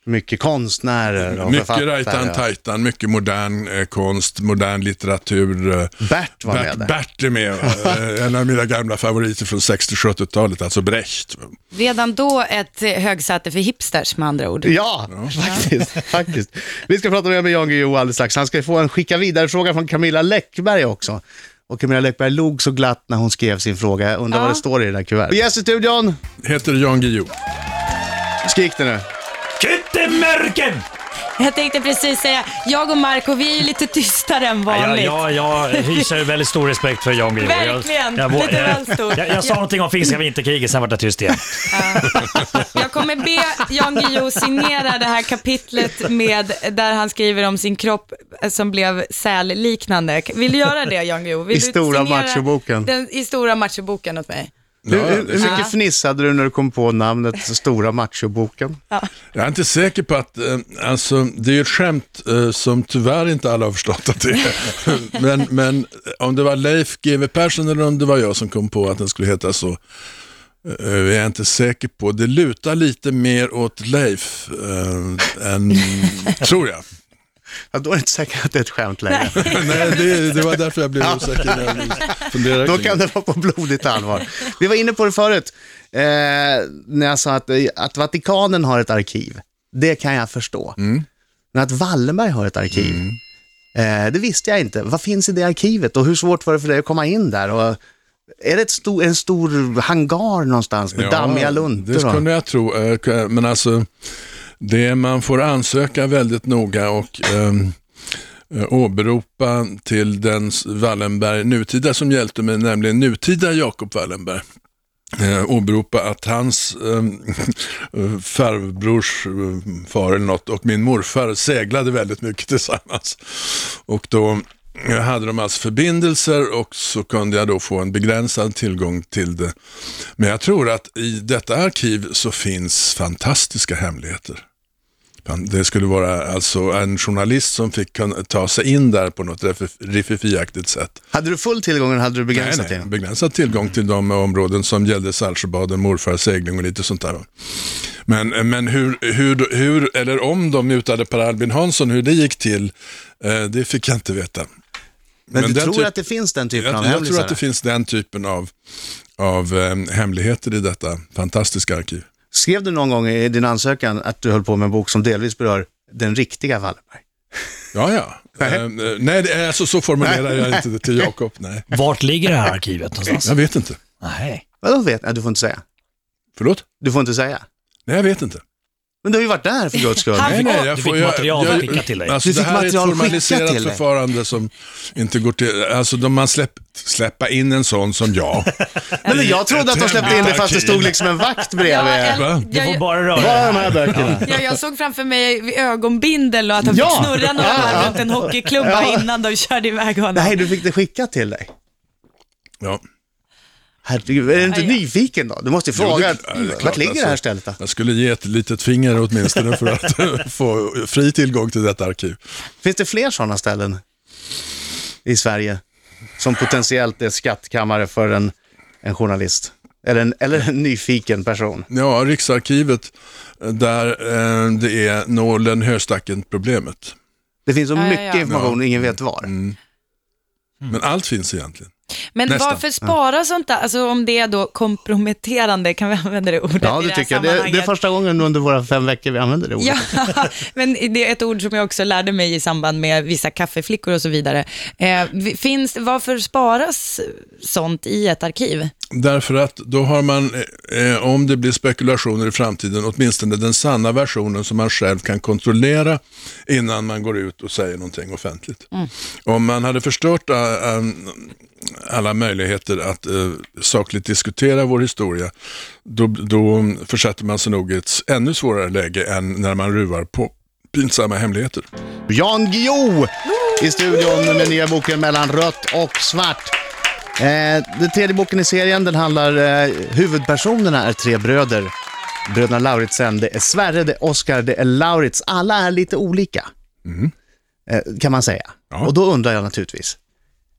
mycket 0.06 0.40
konstnärer 0.40 1.40
och 1.40 1.52
Mycket 1.52 1.68
författare. 1.68 1.92
rajtan 1.92 2.34
tajtan, 2.34 2.84
mycket 2.84 3.10
modern 3.10 3.68
eh, 3.80 3.86
konst, 3.86 4.40
modern 4.40 4.82
litteratur. 4.82 5.72
Eh, 5.82 5.88
Bert 6.10 6.46
var 6.46 6.54
Bert, 6.54 6.64
med 6.64 6.80
där. 6.80 6.88
Bert 6.88 7.24
är 7.24 7.30
med, 7.30 7.50
eh, 8.20 8.26
en 8.26 8.36
av 8.36 8.46
mina 8.46 8.66
gamla 8.66 8.98
favoriter 8.98 9.46
från 9.46 9.60
60-70-talet, 9.60 10.62
alltså 10.62 10.82
Brecht. 10.82 11.38
Redan 11.78 12.16
då 12.16 12.46
ett 12.50 12.82
eh, 12.84 12.90
högsäte 12.92 13.52
för 13.52 13.60
hipsters 13.60 14.18
med 14.18 14.28
andra 14.28 14.50
ord. 14.50 14.66
Ja, 14.66 15.10
faktiskt, 15.46 15.92
faktiskt. 16.06 16.50
Vi 16.88 16.98
ska 16.98 17.10
prata 17.10 17.30
mer 17.30 17.42
med 17.42 17.52
Jan 17.52 17.70
Guillou 17.70 17.96
alldeles 17.98 18.16
strax. 18.16 18.36
Han 18.36 18.48
ska 18.48 18.64
få 18.64 18.78
en 18.78 18.90
skicka 18.90 19.18
vidare-fråga 19.18 19.74
från 19.74 19.88
Camilla 19.88 20.22
Läckberg 20.22 20.86
också. 20.86 21.22
Och 21.70 21.82
Camilla 21.82 22.00
Läckberg 22.00 22.30
log 22.30 22.62
så 22.62 22.72
glatt 22.72 23.04
när 23.08 23.18
hon 23.18 23.32
skrev 23.32 23.58
sin 23.60 23.78
fråga. 23.78 24.12
Jag 24.12 24.22
undrar 24.22 24.40
Ja. 24.40 24.44
vad 24.44 24.52
det 24.52 24.56
står 24.56 24.84
i 24.84 24.86
det 24.86 24.92
där 24.92 25.04
kuvertet. 25.04 25.38
Gäst 25.38 25.58
i 25.58 25.62
studion, 25.62 26.16
Heter 26.44 26.74
Jan 26.74 27.02
Guillou. 27.02 27.26
skrik 28.50 28.72
det 28.78 28.84
nu. 28.86 29.00
Kyttemörken! 29.62 30.74
Jag 31.40 31.56
tänkte 31.56 31.82
precis 31.82 32.20
säga, 32.20 32.46
jag 32.66 32.90
och 32.90 32.98
Marco, 32.98 33.34
vi 33.34 33.60
är 33.60 33.64
lite 33.64 33.88
tystare 33.88 34.48
än 34.48 34.58
Jag, 34.58 34.66
vanligt. 34.66 35.06
jag, 35.06 35.32
jag 35.32 35.68
hyser 35.70 36.24
väldigt 36.24 36.48
stor 36.48 36.68
respekt 36.68 37.04
för 37.04 37.12
Jan 37.12 37.36
Guillou. 37.36 37.52
Jag- 37.52 37.74
Verkligen. 37.74 38.16
Jag, 38.18 38.32
Lite 38.32 38.62
väl 38.62 38.86
stor. 38.94 39.18
jag, 39.18 39.28
jag 39.28 39.44
sa 39.44 39.50
Ja. 39.50 39.56
någonting 39.56 39.82
om 39.82 39.90
finska 39.92 40.18
vinterkriget, 40.18 40.72
sen 40.72 40.82
var 40.82 40.88
det 40.88 40.98
tyst 40.98 41.22
igen. 41.22 41.36
Jag 42.74 42.92
kommer 42.92 43.16
be 43.16 43.44
Jan 43.74 43.96
Guillou 43.96 44.32
signera 44.32 44.98
det 45.00 45.06
här 45.06 45.22
kapitlet 45.22 46.10
med, 46.10 46.52
där 46.72 46.94
han 46.94 47.10
skriver 47.10 47.44
om 47.48 47.58
sin 47.58 47.76
kropp 47.76 48.14
eh, 48.42 48.50
som 48.50 48.72
blev 48.72 49.06
sälliknande. 49.10 50.22
Vill 50.36 50.52
du 50.52 50.58
göra 50.58 50.86
det 50.86 51.04
Jan 51.04 51.24
Guillou? 51.24 51.44
Vill 51.44 51.58
I 51.58 51.60
du 51.60 51.66
stora 51.66 52.04
machoboken. 52.04 52.86
Den, 52.86 53.08
I 53.12 53.26
stora 53.26 53.56
machoboken 53.56 54.18
åt 54.18 54.28
mig. 54.28 54.50
Hur, 54.88 54.98
Ja, 54.98 55.06
hur, 55.06 55.24
mycket 55.24 55.42
Ja. 55.42 55.64
fnissade 55.64 56.24
du 56.24 56.34
när 56.34 56.44
du 56.44 56.50
kom 56.50 56.72
på 56.72 56.92
namnet 56.92 57.40
Stora 57.56 57.92
Machoboken? 57.92 58.78
Jag 59.34 59.44
är 59.44 59.48
inte 59.48 59.66
säker 59.66 60.04
på 60.04 60.16
att, 60.16 60.38
eh, 60.38 60.58
alltså 60.82 61.24
det 61.24 61.52
är 61.52 61.54
ju 61.54 61.62
ett 61.62 61.68
skämt 61.68 62.22
eh, 62.28 62.52
som 62.52 62.84
tyvärr 62.84 63.30
inte 63.30 63.52
alla 63.54 63.66
har 63.66 63.72
förstått 63.72 64.10
att 64.10 64.22
det 64.22 64.30
är. 64.32 64.52
men, 65.22 65.48
men 65.50 65.86
om 66.20 66.36
det 66.36 66.44
var 66.44 66.56
Leif 66.56 66.98
GW 67.02 67.28
Persson 67.28 67.68
eller 67.70 67.84
om 67.84 67.98
det 67.98 68.06
var 68.06 68.18
jag 68.18 68.36
som 68.36 68.50
kom 68.50 68.70
på 68.70 68.90
att 68.90 68.98
den 68.98 69.08
skulle 69.10 69.28
heta 69.28 69.54
så, 69.54 69.78
eh, 70.80 70.86
är 70.94 71.12
jag 71.12 71.26
inte 71.26 71.46
säker 71.46 71.88
på. 71.88 72.12
Det 72.12 72.28
lutar 72.28 72.76
lite 72.76 73.12
mer 73.12 73.54
åt 73.54 73.88
Leif 73.88 74.50
eh, 74.64 75.54
än, 75.54 75.78
tror 76.48 76.70
jag. 76.70 76.84
Ja, 77.72 77.80
då 77.80 77.92
är 77.92 77.96
det 77.96 78.00
inte 78.00 78.12
säkert 78.12 78.46
att 78.46 78.52
det 78.52 78.60
är 78.60 78.62
ett 78.64 78.70
skämt 78.70 79.02
längre. 79.02 79.32
Nej, 79.36 79.92
det, 79.98 80.34
det 80.34 80.42
var 80.42 80.58
därför 80.58 80.82
jag 80.82 80.92
blev 80.92 81.06
osäker 81.16 81.46
när 81.46 81.64
jag 81.66 81.78
funderade 82.32 82.66
Då 82.66 82.78
kan 82.78 82.98
det 82.98 83.16
vara 83.16 83.26
på 83.26 83.34
blodigt 83.40 83.86
allvar. 83.86 84.28
Vi 84.60 84.68
var 84.68 84.76
inne 84.76 84.94
på 84.94 85.06
det 85.06 85.12
förut, 85.12 85.54
eh, 85.92 86.02
när 86.88 87.06
jag 87.06 87.20
sa 87.20 87.34
att, 87.36 87.50
att 87.76 87.98
Vatikanen 87.98 88.66
har 88.66 88.80
ett 88.80 88.90
arkiv. 88.90 89.40
Det 89.72 89.96
kan 89.96 90.14
jag 90.14 90.30
förstå. 90.30 90.74
Men 91.54 91.64
att 91.64 91.72
Wallenberg 91.72 92.30
har 92.30 92.46
ett 92.46 92.58
arkiv, 92.58 92.96
eh, 93.76 94.12
det 94.12 94.20
visste 94.20 94.50
jag 94.50 94.60
inte. 94.60 94.84
Vad 94.84 95.02
finns 95.02 95.30
i 95.30 95.32
det 95.32 95.44
arkivet 95.44 95.98
och 95.98 96.06
hur 96.06 96.16
svårt 96.16 96.46
var 96.46 96.54
det 96.54 96.60
för 96.60 96.68
dig 96.68 96.80
att 96.80 96.86
komma 96.86 97.06
in 97.06 97.32
där? 97.32 97.50
Och 97.52 97.76
Är 98.44 98.56
det 98.56 98.62
ett 98.62 98.70
stor, 98.72 99.04
en 99.04 99.16
stor 99.16 99.82
hangar 99.82 100.46
någonstans 100.46 100.96
med 100.96 101.12
dammiga 101.12 101.50
luntor? 101.50 101.94
Det 101.94 102.00
skulle 102.00 102.32
jag 102.32 102.46
tro. 102.46 102.76
Eh, 102.76 103.28
Men 103.30 103.46
alltså, 103.46 103.86
det 104.60 104.96
man 104.96 105.22
får 105.22 105.42
ansöka 105.42 106.08
väldigt 106.08 106.46
noga 106.46 106.90
och 106.90 107.22
ehm, 107.34 107.74
eh, 108.56 108.74
åberopa 108.74 109.68
till 109.84 110.22
den 110.22 110.52
Wallenberg 110.66 111.44
nutida 111.44 111.94
som 111.94 112.12
hjälpte 112.12 112.44
mig, 112.44 112.58
nämligen 112.58 113.00
nutida 113.00 113.54
Jakob 113.54 113.96
Wallenberg. 113.96 114.42
Eh, 115.20 115.52
åberopa 115.52 116.02
att 116.02 116.26
hans 116.26 116.76
ehm, 116.76 117.24
eh, 117.94 118.20
farbrors 118.20 119.26
eh, 119.26 119.86
far 119.88 120.14
eller 120.14 120.26
något 120.26 120.50
och 120.50 120.66
min 120.66 120.84
morfar 120.84 121.34
seglade 121.34 121.92
väldigt 121.92 122.22
mycket 122.22 122.48
tillsammans. 122.48 123.18
Och 123.86 124.08
då 124.10 124.40
hade 125.02 125.26
de 125.26 125.40
alltså 125.40 125.60
förbindelser 125.60 126.54
och 126.54 126.76
så 126.76 127.04
kunde 127.04 127.38
jag 127.38 127.48
då 127.48 127.60
få 127.60 127.80
en 127.80 127.92
begränsad 127.92 128.56
tillgång 128.56 129.04
till 129.04 129.36
det. 129.36 129.54
Men 130.16 130.30
jag 130.30 130.42
tror 130.42 130.70
att 130.70 130.98
i 130.98 131.12
detta 131.12 131.56
arkiv 131.56 132.08
så 132.12 132.32
finns 132.32 132.94
fantastiska 132.94 133.76
hemligheter. 133.76 134.40
Det 135.48 135.66
skulle 135.66 135.86
vara 135.86 136.28
alltså 136.28 136.60
en 136.60 136.98
journalist 136.98 137.54
som 137.54 137.72
fick 137.72 138.00
ta 138.28 138.48
sig 138.48 138.66
in 138.74 138.92
där 138.92 139.10
på 139.10 139.24
något 139.24 139.44
riff- 139.44 139.78
riffifiaktigt 139.80 140.68
sätt. 140.68 141.02
Hade 141.12 141.30
du 141.30 141.38
full 141.38 141.62
tillgång 141.62 141.92
eller 141.92 142.02
hade 142.02 142.20
du 142.20 142.26
begränsat 142.26 142.58
Nej, 142.58 142.64
nej, 142.64 142.70
tillgång? 142.70 142.90
begränsad 142.90 143.34
tillgång 143.34 143.70
till 143.70 143.88
de 143.88 144.12
områden 144.12 144.64
som 144.64 144.86
gällde 144.86 145.14
Saltsjöbaden, 145.14 145.80
morfar, 145.80 146.18
segling 146.18 146.58
och 146.58 146.64
lite 146.64 146.84
sånt 146.84 147.02
där. 147.02 147.16
Men, 148.06 148.30
men 148.50 148.68
hur, 148.68 148.98
hur, 149.02 149.56
hur, 149.56 149.98
eller 149.98 150.24
om 150.24 150.52
de 150.52 150.68
mutade 150.68 151.06
Per 151.06 151.20
Albin 151.20 151.52
Hansson, 151.52 151.90
hur 151.92 152.02
det 152.02 152.12
gick 152.12 152.36
till, 152.36 152.72
eh, 153.24 153.44
det 153.44 153.66
fick 153.66 153.88
jag 153.88 153.98
inte 153.98 154.14
veta. 154.14 154.42
Men, 155.32 155.44
du 155.44 155.54
den 155.54 155.64
tror 155.64 155.74
typ- 155.74 155.88
att 155.88 155.96
det 155.96 156.04
finns 156.04 156.34
den 156.34 156.50
typen 156.50 156.72
Jag, 156.72 156.80
av 156.80 156.86
jag 156.86 157.06
tror 157.06 157.20
att 157.20 157.30
det 157.30 157.36
finns 157.36 157.62
den 157.62 157.86
typen 157.86 158.26
av, 158.26 158.50
av 159.16 159.58
eh, 159.58 159.76
hemligheter 159.96 160.54
i 160.54 160.60
detta 160.60 161.00
fantastiska 161.14 161.78
arkiv. 161.78 162.04
Skrev 162.32 162.64
du 162.64 162.72
någon 162.72 162.90
gång 162.90 163.08
i 163.08 163.30
din 163.30 163.46
ansökan 163.46 164.02
att 164.02 164.22
du 164.22 164.32
höll 164.32 164.44
på 164.44 164.56
med 164.56 164.66
en 164.66 164.72
bok 164.72 164.90
som 164.90 165.04
delvis 165.04 165.38
berör 165.38 165.66
den 165.92 166.16
riktiga 166.16 166.60
Wallenberg? 166.60 167.02
Ja, 167.74 167.94
ja. 167.94 168.22
Nej. 168.40 168.54
Eh, 168.56 168.70
nej, 169.00 169.48
alltså, 169.48 169.66
så 169.66 169.82
formulerar 169.82 170.34
jag 170.34 170.56
inte 170.58 170.70
det 170.70 170.80
till 170.80 170.98
Jakob. 170.98 171.32
Nej. 171.38 171.64
Vart 171.78 172.04
ligger 172.04 172.30
det 172.30 172.36
här 172.36 172.52
arkivet 172.52 172.92
någonstans? 172.92 173.28
Jag 173.28 173.36
vet 173.36 173.56
inte. 173.56 173.76
Nej. 174.02 174.44
Vadå 174.60 174.82
vet? 174.82 175.02
Nej, 175.02 175.14
du 175.14 175.22
får 175.22 175.30
inte 175.30 175.40
säga. 175.40 175.62
Förlåt? 176.38 176.64
Du 176.80 176.92
får 176.92 177.00
inte 177.00 177.14
säga. 177.14 177.44
Nej, 177.86 177.96
jag 177.96 178.04
vet 178.04 178.22
inte. 178.22 178.40
Men 179.06 179.12
du 179.12 179.18
har 179.18 179.22
ju 179.22 179.28
varit 179.28 179.44
där 179.44 179.70
för 179.70 179.78
guds 179.78 180.02
skull. 180.02 180.16
Han- 180.20 180.32
Nej, 180.32 180.44
nej, 180.44 180.58
Du 180.62 180.68
jag 180.68 180.76
fick 180.78 180.86
får, 180.86 180.98
jag, 180.98 181.08
material 181.08 181.46
jag, 181.48 181.60
skickat 181.62 181.86
till 181.86 181.98
dig. 182.00 182.10
Alltså, 182.10 182.30
Du 182.30 182.34
det 182.34 182.40
fick 182.40 182.48
här 182.50 182.64
är 182.64 182.68
ett 182.68 182.74
formaliserat 182.74 183.54
dig. 183.54 183.64
förfarande 183.64 184.26
som 184.26 184.50
inte 184.96 185.20
går 185.20 185.32
till... 185.32 185.64
Alltså, 185.74 185.98
de 185.98 186.14
man 186.14 186.28
släpp, 186.28 186.52
släppa 186.86 187.30
in 187.30 187.52
en 187.52 187.64
sån 187.64 187.94
som 187.94 188.14
jag. 188.14 188.44
Nej, 188.90 189.16
men 189.16 189.28
jag 189.28 189.48
trodde 189.48 189.72
att 189.72 189.80
de 189.80 189.90
släppte 189.90 190.16
in 190.18 190.24
det 190.26 190.34
fast 190.34 190.54
det 190.54 190.62
stod 190.62 190.84
liksom 190.84 191.08
en 191.08 191.18
vakt 191.18 191.54
bredvid. 191.54 191.94
Ja, 191.94 192.16
Va? 192.20 192.44
Du 192.50 192.62
får 192.62 192.72
jag, 192.72 192.80
bara 192.80 193.04
röra 193.08 193.16
Bara 193.22 193.34
dig 193.44 193.54
de 193.54 193.56
här 193.60 193.72
böckerna. 193.72 194.18
ja, 194.28 194.42
jag 194.42 194.60
såg 194.60 194.78
framför 194.78 195.04
mig 195.04 195.56
ögonbindel 195.58 196.52
och 196.52 196.58
att 196.58 196.66
han 196.66 196.76
Ja. 196.76 196.90
fick 196.90 197.06
snurra 197.06 197.34
några 197.34 197.48
varv 197.58 197.86
runt 197.88 198.00
en 198.00 198.10
hockeyklubba 198.10 198.70
Ja. 198.84 199.00
innan 199.02 199.22
de 199.22 199.36
körde 199.36 199.68
iväg 199.68 199.98
honom. 199.98 200.16
Nej, 200.16 200.36
du 200.36 200.48
fick 200.48 200.64
det 200.64 200.72
skickat 200.72 201.12
till 201.12 201.30
dig. 201.30 201.50
Ja. 202.60 202.80
Herregud, 203.88 204.30
är 204.30 204.36
du 204.38 204.44
inte 204.44 204.62
Ja, 204.62 204.68
ja. 204.68 204.74
nyfiken 204.74 205.28
då? 205.28 205.42
Du 205.44 205.50
måste 205.52 205.70
ju 205.72 205.76
Jo, 205.80 205.84
fråga, 205.90 206.14
det- 206.14 206.20
ja, 206.28 206.34
det 206.34 206.40
är 206.46 206.48
klart, 206.48 206.64
vart 206.64 206.78
ligger 206.78 206.94
det 206.94 207.00
här 207.00 207.08
alltså. 207.12 207.18
stället 207.22 207.46
då? 207.46 207.54
Jag 207.60 207.70
skulle 207.70 207.92
ge 207.94 208.10
ett 208.10 208.26
litet 208.26 208.62
finger 208.62 209.00
åtminstone 209.02 209.58
för 209.58 209.68
att 209.68 210.32
få 210.34 210.74
fri 210.88 211.12
tillgång 211.12 211.50
till 211.50 211.64
detta 211.64 211.86
arkiv. 211.86 212.16
Finns 212.62 212.76
det 212.76 212.86
fler 212.86 213.10
sådana 213.12 213.38
ställen 213.38 213.78
i 215.04 215.16
Sverige 215.18 215.60
som 216.18 216.36
potentiellt 216.36 217.02
är 217.02 217.10
skattkammare 217.10 217.88
för 217.88 218.10
en, 218.10 218.32
en 218.82 218.96
journalist? 218.96 219.52
Eller 219.88 220.02
en, 220.02 220.14
eller 220.20 220.40
en 220.50 220.64
nyfiken 220.64 221.24
person? 221.24 221.66
Ja, 221.70 222.04
Riksarkivet, 222.06 222.94
där 223.40 223.88
eh, 223.88 224.52
det 224.52 224.88
är 224.88 225.04
nålen 225.08 225.62
höstacken-problemet. 225.62 226.96
Det 227.46 227.54
finns 227.54 227.70
så 227.70 227.76
Ja, 227.76 227.84
ja, 227.84 227.90
mycket 227.90 228.16
ja. 228.16 228.22
information 228.22 228.60
och 228.60 228.66
ingen 228.66 228.82
vet 228.82 229.02
var. 229.02 229.24
Mm. 229.24 229.56
Men 230.62 230.82
allt 230.82 231.06
finns 231.06 231.34
egentligen. 231.34 231.72
Men 232.14 232.30
Nästan. 232.30 232.50
varför 232.50 232.72
spara 232.72 233.26
sånt 233.26 233.48
där? 233.48 233.58
Alltså 233.58 233.90
om 233.90 234.06
det 234.06 234.20
är 234.20 234.28
då 234.28 234.48
komprometterande, 234.48 235.74
kan 235.74 235.90
vi 235.90 235.96
använda 235.96 236.32
det 236.32 236.42
ordet 236.42 236.64
Ja, 236.64 236.80
i 236.80 236.82
det 236.82 236.88
det 236.88 236.94
här 236.96 237.04
tycker 237.04 237.16
jag. 237.16 237.24
Det, 237.24 237.52
det 237.52 237.58
är 237.58 237.62
första 237.62 237.90
gången 237.90 238.22
under 238.22 238.40
våra 238.40 238.64
fem 238.64 238.86
veckor 238.86 239.12
vi 239.12 239.20
använder 239.20 239.48
det 239.48 239.56
ordet. 239.56 239.78
Ja, 240.16 240.28
men 240.54 240.74
det 240.74 241.08
är 241.08 241.12
ett 241.12 241.24
ord 241.24 241.42
som 241.42 241.56
jag 241.56 241.66
också 241.66 241.84
lärde 241.84 242.12
mig 242.12 242.36
i 242.36 242.40
samband 242.40 242.80
med 242.80 243.04
vissa 243.04 243.32
kaffeflickor 243.32 243.94
och 243.94 244.02
så 244.02 244.10
vidare. 244.10 244.46
Eh, 244.78 245.06
finns, 245.38 245.78
varför 245.78 246.18
sparas 246.18 247.00
sånt 247.42 247.86
i 247.86 248.08
ett 248.08 248.24
arkiv? 248.24 248.70
Därför 248.92 249.34
att 249.34 249.56
då 249.56 249.84
har 249.84 250.02
man, 250.02 250.32
eh, 250.72 251.04
om 251.04 251.28
det 251.28 251.38
blir 251.38 251.52
spekulationer 251.52 252.28
i 252.28 252.32
framtiden, 252.32 252.86
åtminstone 252.86 253.36
den 253.36 253.54
sanna 253.54 253.92
versionen 253.92 254.44
som 254.44 254.58
man 254.58 254.70
själv 254.70 255.00
kan 255.00 255.20
kontrollera 255.20 256.00
innan 256.48 256.86
man 256.86 257.04
går 257.04 257.18
ut 257.18 257.42
och 257.42 257.52
säger 257.52 257.78
någonting 257.78 258.14
offentligt. 258.14 258.68
Om 259.24 259.46
man 259.46 259.64
hade 259.64 259.82
förstört 259.82 260.30
äh, 260.30 260.38
äh, 260.38 260.82
alla 261.88 262.14
möjligheter 262.14 262.78
att 262.78 263.06
äh, 263.06 263.14
sakligt 263.62 264.06
diskutera 264.06 264.66
vår 264.66 264.80
historia, 264.80 265.32
då, 265.84 266.08
då 266.08 266.74
försätter 266.86 267.26
man 267.26 267.40
sig 267.40 267.52
nog 267.52 267.72
i 267.72 267.76
ett 267.76 267.92
ännu 268.08 268.34
svårare 268.34 268.70
läge 268.70 269.04
än 269.18 269.42
när 269.42 269.56
man 269.56 269.74
ruvar 269.74 270.04
på 270.04 270.32
pinsamma 270.72 271.16
hemligheter. 271.16 271.64
Jan 272.10 272.52
Guillou 272.52 273.08
i 273.62 273.72
studion 273.72 274.38
med 274.38 274.50
nya 274.50 274.68
boken 274.68 275.00
Mellan 275.00 275.30
rött 275.30 275.66
och 275.74 275.96
svart. 275.98 276.50
Eh, 277.20 277.64
den 277.80 277.92
tredje 277.96 278.14
boken 278.14 278.40
i 278.40 278.46
serien, 278.46 278.84
den 278.84 278.96
handlar, 278.96 279.38
eh, 279.38 279.74
huvudpersonerna 279.90 280.84
är 280.84 280.94
tre 280.94 281.18
bröder. 281.18 281.64
Bröderna 282.34 282.60
Lauritsen, 282.60 283.20
det 283.20 283.36
är 283.36 283.40
Sverre, 283.40 283.84
det 283.84 283.92
är 283.94 284.04
Oskar, 284.04 284.42
det 284.42 284.60
är 284.60 284.66
Laurits. 284.66 285.24
Alla 285.28 285.56
är 285.56 285.72
lite 285.72 285.98
olika, 285.98 286.46
eh, 287.72 287.80
kan 288.00 288.12
man 288.12 288.22
säga. 288.22 288.52
Ja. 288.70 288.86
Och 288.86 288.94
då 288.94 289.06
undrar 289.06 289.34
jag 289.34 289.44
naturligtvis, 289.44 289.98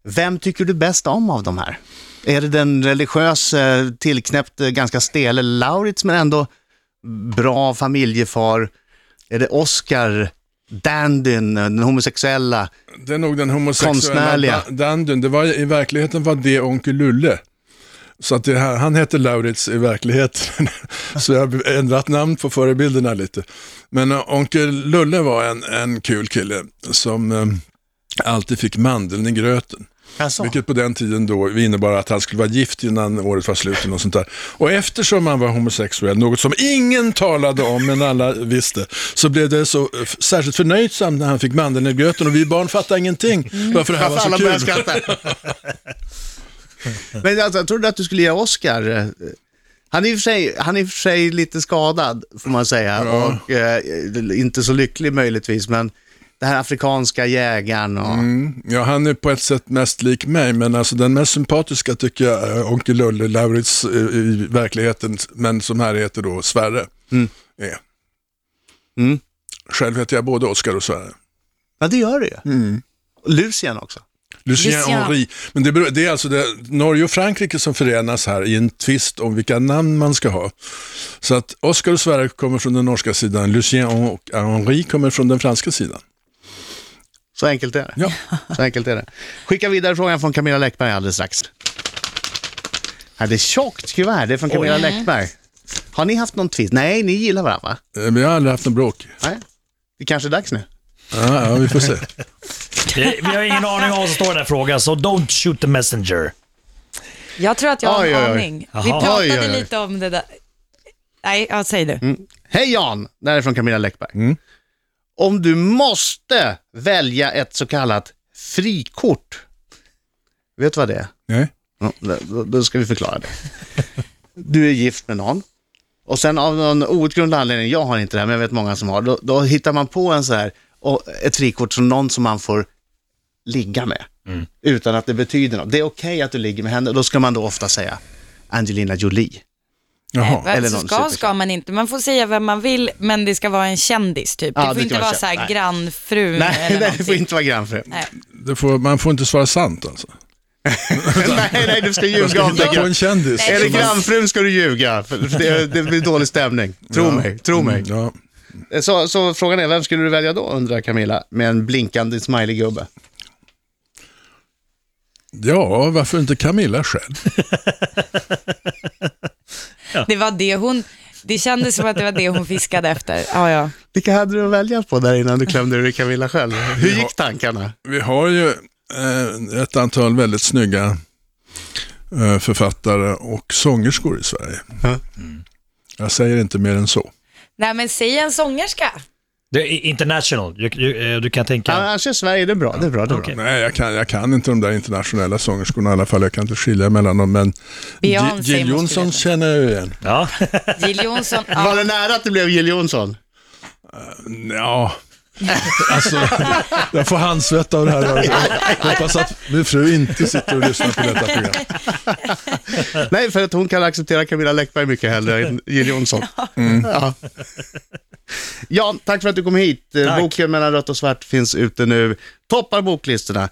vem 0.06 0.38
tycker 0.38 0.64
du 0.64 0.74
bäst 0.74 1.06
om 1.06 1.30
av 1.30 1.42
de 1.42 1.58
här? 1.58 1.78
Är 2.26 2.40
det 2.40 2.48
den 2.48 2.84
religiös, 2.84 3.54
eh, 3.54 3.90
tillknäppt, 3.90 4.60
eh, 4.60 4.68
ganska 4.68 5.00
stele 5.00 5.42
Laurits, 5.42 6.04
men 6.04 6.16
ändå 6.16 6.46
bra 7.36 7.74
familjefar? 7.74 8.68
Är 9.28 9.38
det 9.38 9.46
Oscar, 9.46 10.30
dandyn, 10.70 11.54
den 11.54 11.78
homosexuella? 11.78 12.70
Det 13.06 13.14
är 13.14 13.18
nog 13.18 13.36
den 13.36 13.50
homosexuella 13.50 14.62
dandyn. 14.70 15.20
Det 15.20 15.28
var, 15.28 15.58
I 15.58 15.64
verkligheten 15.64 16.22
var 16.22 16.34
det 16.34 16.60
onkel 16.60 16.96
Lulle. 16.96 17.38
Så 18.18 18.34
att 18.34 18.44
det, 18.44 18.58
han 18.58 18.94
hette 18.94 19.18
Laurits 19.18 19.68
i 19.68 19.78
verkligheten. 19.78 20.68
Så 21.16 21.32
jag 21.32 21.40
har 21.40 21.68
ändrat 21.68 22.08
namn 22.08 22.36
på 22.36 22.50
förebilderna 22.50 23.14
lite. 23.14 23.42
Men 23.90 24.12
äh, 24.12 24.32
onkel 24.34 24.88
Lulle 24.88 25.20
var 25.20 25.44
en, 25.44 25.62
en 25.64 26.00
kul 26.00 26.26
kille 26.26 26.64
som 26.90 27.32
äh, 27.32 27.46
alltid 28.24 28.58
fick 28.58 28.76
mandeln 28.76 29.26
i 29.26 29.30
gröten. 29.30 29.86
Jaså? 30.18 30.42
Vilket 30.42 30.66
på 30.66 30.72
den 30.72 30.94
tiden 30.94 31.26
då 31.26 31.58
innebar 31.58 31.92
att 31.92 32.08
han 32.08 32.20
skulle 32.20 32.38
vara 32.38 32.48
gift 32.48 32.84
innan 32.84 33.18
året 33.20 33.48
var 33.48 33.54
slut 33.54 33.84
och 33.92 34.00
sånt 34.00 34.14
där. 34.14 34.28
Och 34.32 34.72
eftersom 34.72 35.26
han 35.26 35.38
var 35.40 35.48
homosexuell, 35.48 36.18
något 36.18 36.40
som 36.40 36.52
ingen 36.58 37.12
talade 37.12 37.62
om 37.62 37.86
men 37.86 38.02
alla 38.02 38.32
visste, 38.32 38.86
så 39.14 39.28
blev 39.28 39.48
det 39.48 39.66
så 39.66 39.82
eh, 39.82 39.88
särskilt 40.18 40.56
förnöjsamt 40.56 41.18
när 41.18 41.26
han 41.26 41.38
fick 41.38 41.52
mandeln 41.54 41.86
i 41.86 41.92
gröten 41.92 42.26
och 42.26 42.34
vi 42.36 42.46
barn 42.46 42.68
fattade 42.68 43.00
ingenting 43.00 43.50
varför 43.74 43.92
det 43.92 43.98
här 43.98 44.10
var 44.10 44.18
så 44.18 44.36
kul. 44.36 45.16
Men 47.22 47.40
alltså, 47.40 47.58
jag 47.58 47.68
trodde 47.68 47.88
att 47.88 47.96
du 47.96 48.04
skulle 48.04 48.22
ge 48.22 48.30
Oscar. 48.30 48.90
eh, 48.90 49.04
Han 49.88 50.04
är, 50.04 50.08
i 50.08 50.14
och 50.14 50.18
för 50.18 50.22
sig, 50.22 50.54
han 50.58 50.76
är 50.76 50.84
för 50.84 50.98
sig 50.98 51.30
lite 51.30 51.60
skadad, 51.60 52.24
får 52.38 52.50
man 52.50 52.66
säga, 52.66 53.02
Ja. 53.04 53.40
och 53.44 53.50
eh, 53.50 54.38
inte 54.38 54.62
så 54.62 54.72
lycklig 54.72 55.12
möjligtvis, 55.12 55.68
men 55.68 55.90
det 56.38 56.46
här 56.46 56.60
afrikanska 56.60 57.26
jägaren 57.26 57.98
och... 57.98 58.12
Mm, 58.14 58.62
ja, 58.68 58.82
han 58.82 59.06
är 59.06 59.14
på 59.14 59.30
ett 59.30 59.42
sätt 59.42 59.68
mest 59.68 60.02
lik 60.02 60.26
mig, 60.26 60.52
men 60.52 60.74
alltså 60.74 60.96
den 60.96 61.14
mest 61.14 61.32
sympatiska 61.32 61.94
tycker 61.94 62.24
jag 62.24 62.48
är 62.48 62.72
onkel 62.72 62.96
Lulle, 62.96 63.28
Laurits 63.28 63.84
eh, 63.84 63.90
i 63.90 64.46
verkligheten, 64.50 65.18
men 65.34 65.60
som 65.60 65.80
här 65.80 65.94
heter 65.94 66.22
då 66.22 66.42
Sverre. 66.42 66.86
Mm. 67.12 67.28
är. 67.58 67.78
Mm. 68.98 69.20
Själv 69.68 69.98
heter 69.98 70.16
jag 70.16 70.24
både 70.24 70.46
Oskar 70.46 70.76
och 70.76 70.82
Sverre. 70.82 71.12
Ja, 71.78 71.88
det 71.88 71.96
gör 71.96 72.20
det 72.20 72.26
ju. 72.26 72.52
Mm. 72.52 72.82
Lucien 73.26 73.78
också. 73.78 74.00
Lucien. 74.44 74.84
Henri. 74.84 75.28
Men 75.52 75.62
det, 75.62 75.72
beror- 75.72 75.90
det 75.90 76.06
är 76.06 76.10
alltså 76.10 76.28
det, 76.28 76.44
Norge 76.68 77.04
och 77.04 77.10
Frankrike 77.10 77.58
som 77.58 77.74
förenas 77.74 78.26
här 78.26 78.44
i 78.44 78.56
en 78.56 78.70
tvist 78.70 79.20
om 79.20 79.34
vilka 79.34 79.58
namn 79.58 79.98
man 79.98 80.14
ska 80.14 80.28
ha. 80.28 80.50
Så 81.20 81.34
att 81.34 81.56
Oscar 81.60 81.92
och 81.92 82.00
Sverre 82.00 82.28
kommer 82.28 82.58
från 82.58 82.72
den 82.72 82.84
norska 82.84 83.14
sidan, 83.14 83.52
Lucien 83.52 83.86
och 83.86 84.30
Henri 84.32 84.82
kommer 84.82 85.10
från 85.10 85.28
den 85.28 85.38
franska 85.38 85.72
sidan. 85.72 86.00
Så 87.40 87.46
enkelt 87.46 87.76
är 87.76 87.82
det. 87.82 87.92
Ja. 87.96 88.12
Så 88.56 88.62
enkelt 88.62 88.86
är 88.86 88.96
det. 88.96 89.04
Skicka 89.46 89.68
vidare 89.68 89.96
frågan 89.96 90.20
från 90.20 90.32
Camilla 90.32 90.58
Läckberg 90.58 90.92
alldeles 90.92 91.14
strax. 91.14 91.42
Här, 93.16 93.26
det 93.26 93.34
är 93.34 93.38
tjockt 93.38 93.92
kuvert, 93.94 94.26
det 94.26 94.34
är 94.34 94.38
från 94.38 94.50
Camilla 94.50 94.78
Läckberg. 94.78 95.28
Har 95.92 96.04
ni 96.04 96.14
haft 96.14 96.36
någon 96.36 96.48
tvist? 96.48 96.72
Nej, 96.72 97.02
ni 97.02 97.12
gillar 97.12 97.42
varandra 97.42 97.68
va? 97.94 98.02
Eh, 98.06 98.12
Vi 98.12 98.22
har 98.22 98.32
aldrig 98.32 98.50
haft 98.50 98.66
en 98.66 98.74
bråk. 98.74 99.08
Nej. 99.22 99.36
Det 99.98 100.04
kanske 100.04 100.28
är 100.28 100.30
dags 100.30 100.52
nu. 100.52 100.62
Ja, 101.12 101.48
ja, 101.48 101.54
vi 101.54 101.68
får 101.68 101.80
se. 101.80 101.92
Det- 102.94 103.20
Vi 103.22 103.26
har 103.36 103.42
ingen 103.42 103.64
aning 103.64 103.90
om 103.92 103.98
vad 103.98 104.08
som 104.08 104.14
står 104.14 104.26
i 104.26 104.28
den 104.28 104.36
här 104.36 104.44
frågan, 104.44 104.80
så 104.80 104.94
don't 104.94 105.30
shoot 105.42 105.60
the 105.60 105.66
messenger. 105.66 106.32
Jag 107.38 107.56
tror 107.56 107.70
att 107.70 107.82
jag 107.82 107.90
har 107.90 108.02
Oj, 108.04 108.12
en 108.12 108.16
oj, 108.16 108.24
oj. 108.24 108.30
aning. 108.32 108.58
Vi 108.58 108.66
Jaha. 108.72 108.82
pratade 109.00 109.18
Oj, 109.20 109.32
oj, 109.32 109.38
oj. 109.40 109.48
lite 109.60 109.78
om 109.78 109.98
det 110.00 110.10
där. 110.10 110.22
Nej, 111.24 111.46
ja, 111.50 111.64
säg 111.64 111.84
du. 111.84 112.16
Hej 112.48 112.72
Jan, 112.72 113.08
det 113.20 113.30
här 113.30 113.36
är 113.38 113.42
från 113.42 113.54
Camilla 113.54 113.78
Läckberg. 113.78 114.36
Om 115.16 115.42
du 115.42 115.54
måste 115.54 116.58
välja 116.72 117.32
ett 117.32 117.56
så 117.56 117.66
kallat 117.66 118.12
frikort, 118.34 119.46
vet 120.56 120.72
du 120.72 120.80
vad 120.80 120.88
det 120.88 120.94
är? 120.94 121.06
Nej. 121.28 121.48
Då, 122.20 122.44
då 122.44 122.64
ska 122.64 122.78
vi 122.78 122.86
förklara 122.86 123.18
det. 123.18 123.28
Du 124.34 124.66
är 124.66 124.72
gift 124.72 125.08
med 125.08 125.16
någon 125.16 125.42
och 126.06 126.18
sen 126.18 126.38
av 126.38 126.56
någon 126.56 126.82
outgrundlig 126.82 127.36
anledning, 127.36 127.68
jag 127.68 127.84
har 127.84 127.98
inte 127.98 128.16
det 128.16 128.20
här 128.20 128.26
men 128.26 128.32
jag 128.32 128.40
vet 128.40 128.50
många 128.50 128.76
som 128.76 128.88
har, 128.88 129.02
då, 129.02 129.18
då 129.22 129.40
hittar 129.40 129.72
man 129.72 129.86
på 129.86 130.12
en 130.12 130.24
så 130.24 130.34
här, 130.34 130.52
ett 131.22 131.36
frikort 131.36 131.72
som 131.72 131.88
någon 131.88 132.10
som 132.10 132.24
man 132.24 132.38
får 132.38 132.66
ligga 133.44 133.86
med 133.86 134.04
utan 134.62 134.94
att 134.94 135.06
det 135.06 135.14
betyder 135.14 135.58
något. 135.58 135.70
Det 135.70 135.78
är 135.78 135.82
okej 135.82 136.22
att 136.22 136.32
du 136.32 136.38
ligger 136.38 136.62
med 136.62 136.72
henne, 136.72 136.92
då 136.92 137.02
ska 137.02 137.18
man 137.18 137.34
då 137.34 137.44
ofta 137.44 137.68
säga 137.68 137.98
Angelina 138.48 138.94
Jolie. 138.94 139.42
Jaha. 140.16 140.42
Nej, 140.44 140.56
eller 140.56 140.68
så 140.68 140.76
någon 140.76 140.88
ska, 140.88 141.08
ska 141.10 141.32
man 141.32 141.50
inte. 141.50 141.72
Man 141.72 141.88
får 141.88 141.98
säga 141.98 142.26
vem 142.26 142.44
man 142.44 142.60
vill, 142.60 142.90
men 142.98 143.24
det 143.24 143.34
ska 143.34 143.48
vara 143.48 143.66
en 143.66 143.76
kändis 143.76 144.36
typ. 144.36 144.52
Ja, 144.54 144.62
det 144.62 144.68
det 144.68 144.74
får 144.74 144.80
ska 144.80 144.82
inte 144.82 144.98
vara 145.04 145.14
så 145.14 145.26
här 145.26 145.48
grannfrun 145.48 146.38
Nej, 146.38 146.56
eller 146.60 146.80
nej, 146.80 146.94
det 146.98 147.04
får 147.04 147.14
inte 147.14 147.34
vara 147.34 147.42
grannfru. 147.42 147.82
Nej. 147.86 148.04
Det 148.32 148.56
får, 148.56 148.78
man 148.78 148.98
får 148.98 149.10
inte 149.12 149.26
svara 149.26 149.46
sant 149.46 149.86
alltså. 149.86 150.06
nej, 151.52 151.64
nej, 151.66 151.80
du 151.82 151.92
ska 151.92 152.06
ljuga 152.06 152.42
om 152.42 152.56
det. 152.56 152.64
en 152.80 152.94
kändis. 152.94 153.46
Det 153.46 153.60
man- 153.60 153.72
grannfrun 153.80 154.28
ska 154.28 154.40
du 154.40 154.50
ljuga, 154.50 155.02
för 155.02 155.18
det, 155.38 155.66
det 155.66 155.82
blir 155.82 156.00
dålig 156.00 156.28
stämning. 156.28 156.74
Tro 156.94 157.10
mig, 157.10 157.38
tro 157.38 157.62
mig. 157.62 157.82
Ja. 157.86 158.12
Så, 158.80 159.08
så 159.08 159.34
frågan 159.34 159.58
är, 159.58 159.68
vem 159.68 159.84
skulle 159.84 160.02
du 160.02 160.08
välja 160.08 160.32
då, 160.32 160.50
undrar 160.50 160.80
Camilla, 160.80 161.22
med 161.30 161.48
en 161.48 161.66
blinkande 161.66 162.18
smiley-gubbe? 162.18 162.86
ja, 165.42 165.90
varför 165.90 166.18
inte 166.18 166.36
Camilla 166.36 166.84
själv? 166.84 167.14
Det 170.08 170.16
var 170.16 170.30
det 170.30 170.56
hon... 170.56 170.82
Det 171.22 171.38
kändes 171.38 171.76
som 171.76 171.86
att 171.86 171.96
det 171.96 172.04
var 172.04 172.12
det 172.12 172.28
hon 172.28 172.46
fiskade 172.46 172.88
efter. 172.88 173.24
Ja, 173.34 173.50
ja. 173.50 173.70
Vilka 173.92 174.12
hade 174.12 174.34
du 174.34 174.44
att 174.44 174.50
välja 174.50 174.82
på 174.82 175.00
där 175.00 175.14
innan 175.14 175.38
du 175.38 175.46
klämde 175.46 175.76
ur 175.76 175.90
Camilla 175.90 176.28
själv? 176.28 176.52
Hur 176.52 176.88
gick 176.88 177.16
tankarna? 177.16 177.72
Vi 177.88 178.00
har 178.00 178.28
ju 178.28 178.48
eh, 178.48 179.62
ett 179.62 179.76
antal 179.76 180.16
väldigt 180.16 180.42
snygga 180.42 180.96
eh, 182.12 182.38
författare 182.38 183.12
och 183.12 183.52
sångerskor 183.52 184.20
i 184.20 184.22
Sverige. 184.22 184.60
Ja. 184.82 184.98
Jag 185.98 186.12
säger 186.12 186.36
inte 186.36 186.58
mer 186.58 186.70
än 186.70 186.88
så. 186.88 187.10
Nej, 187.58 187.74
men 187.74 187.88
säg 187.88 188.18
en 188.18 188.32
sångerska. 188.32 188.92
Det 189.52 189.60
är 189.60 189.80
international, 189.84 190.54
du, 190.54 190.68
du, 190.68 191.14
eh, 191.14 191.20
du 191.20 191.30
kan 191.30 191.46
tänka... 191.46 191.72
Ja, 191.72 191.78
Annars 191.78 192.06
är 192.06 192.12
Sverige, 192.12 192.44
det 192.44 192.52
är 192.52 192.56
bra. 192.56 192.76
Det 192.80 192.86
är 192.86 192.90
bra, 192.90 193.06
det 193.06 193.14
är 193.14 193.18
Okej. 193.18 193.34
bra. 193.34 193.44
Nej, 193.44 193.60
jag 193.60 193.74
kan, 193.74 193.94
jag 193.94 194.08
kan 194.08 194.34
inte 194.34 194.50
de 194.50 194.60
där 194.60 194.72
internationella 194.72 195.38
sångerskorna 195.38 195.90
i 195.90 195.92
alla 195.92 196.06
fall. 196.06 196.22
Jag 196.22 196.32
kan 196.32 196.42
inte 196.42 196.56
skilja 196.56 196.90
mellan 196.90 197.16
dem. 197.16 197.32
Men 197.32 197.52
Jill 198.42 198.68
Johnson 198.68 199.12
känner 199.12 199.46
jag 199.46 199.64
ju 199.64 199.70
igen. 199.70 199.94
Ja. 200.04 200.28
Jill 200.78 201.00
Johnson. 201.04 201.44
Ja. 201.48 201.64
Var 201.64 201.76
det 201.76 201.84
nära 201.84 202.14
att 202.14 202.24
det 202.24 202.30
blev 202.30 202.48
Jill 202.48 202.68
Johnson? 202.68 203.16
Ja, 204.50 204.92
alltså, 205.90 206.28
jag 206.92 207.08
får 207.08 207.16
handsvett 207.16 207.74
av 207.74 207.86
det 207.86 207.92
här. 207.92 208.24
Jag 208.82 208.90
hoppas 208.90 209.16
att 209.16 209.34
min 209.50 209.64
fru 209.64 209.94
inte 209.94 210.26
sitter 210.26 210.56
och 210.56 210.68
lyssnar 210.68 210.88
på 210.88 211.02
detta 211.02 211.26
program. 211.26 211.52
Nej, 213.10 213.30
för 213.30 213.44
att 213.44 213.52
hon 213.52 213.68
kan 213.68 213.82
acceptera 213.82 214.26
Camilla 214.26 214.52
Läckberg 214.52 214.86
mycket 214.86 215.10
hellre 215.10 215.48
än 215.48 215.60
Jill 215.66 215.88
Johnson. 215.88 216.22
Ja. 216.84 217.14
Jan, 218.68 218.98
tack 219.04 219.22
för 219.22 219.28
att 219.28 219.36
du 219.36 219.42
kom 219.42 219.56
hit. 219.56 219.90
Tack. 219.92 220.20
Boken 220.20 220.50
mellan 220.50 220.72
rött 220.72 220.88
och 220.88 220.96
svart 220.96 221.24
finns 221.24 221.54
ute 221.54 221.86
nu. 221.86 222.16
Toppar 222.50 222.82
boklistorna. 222.82 223.48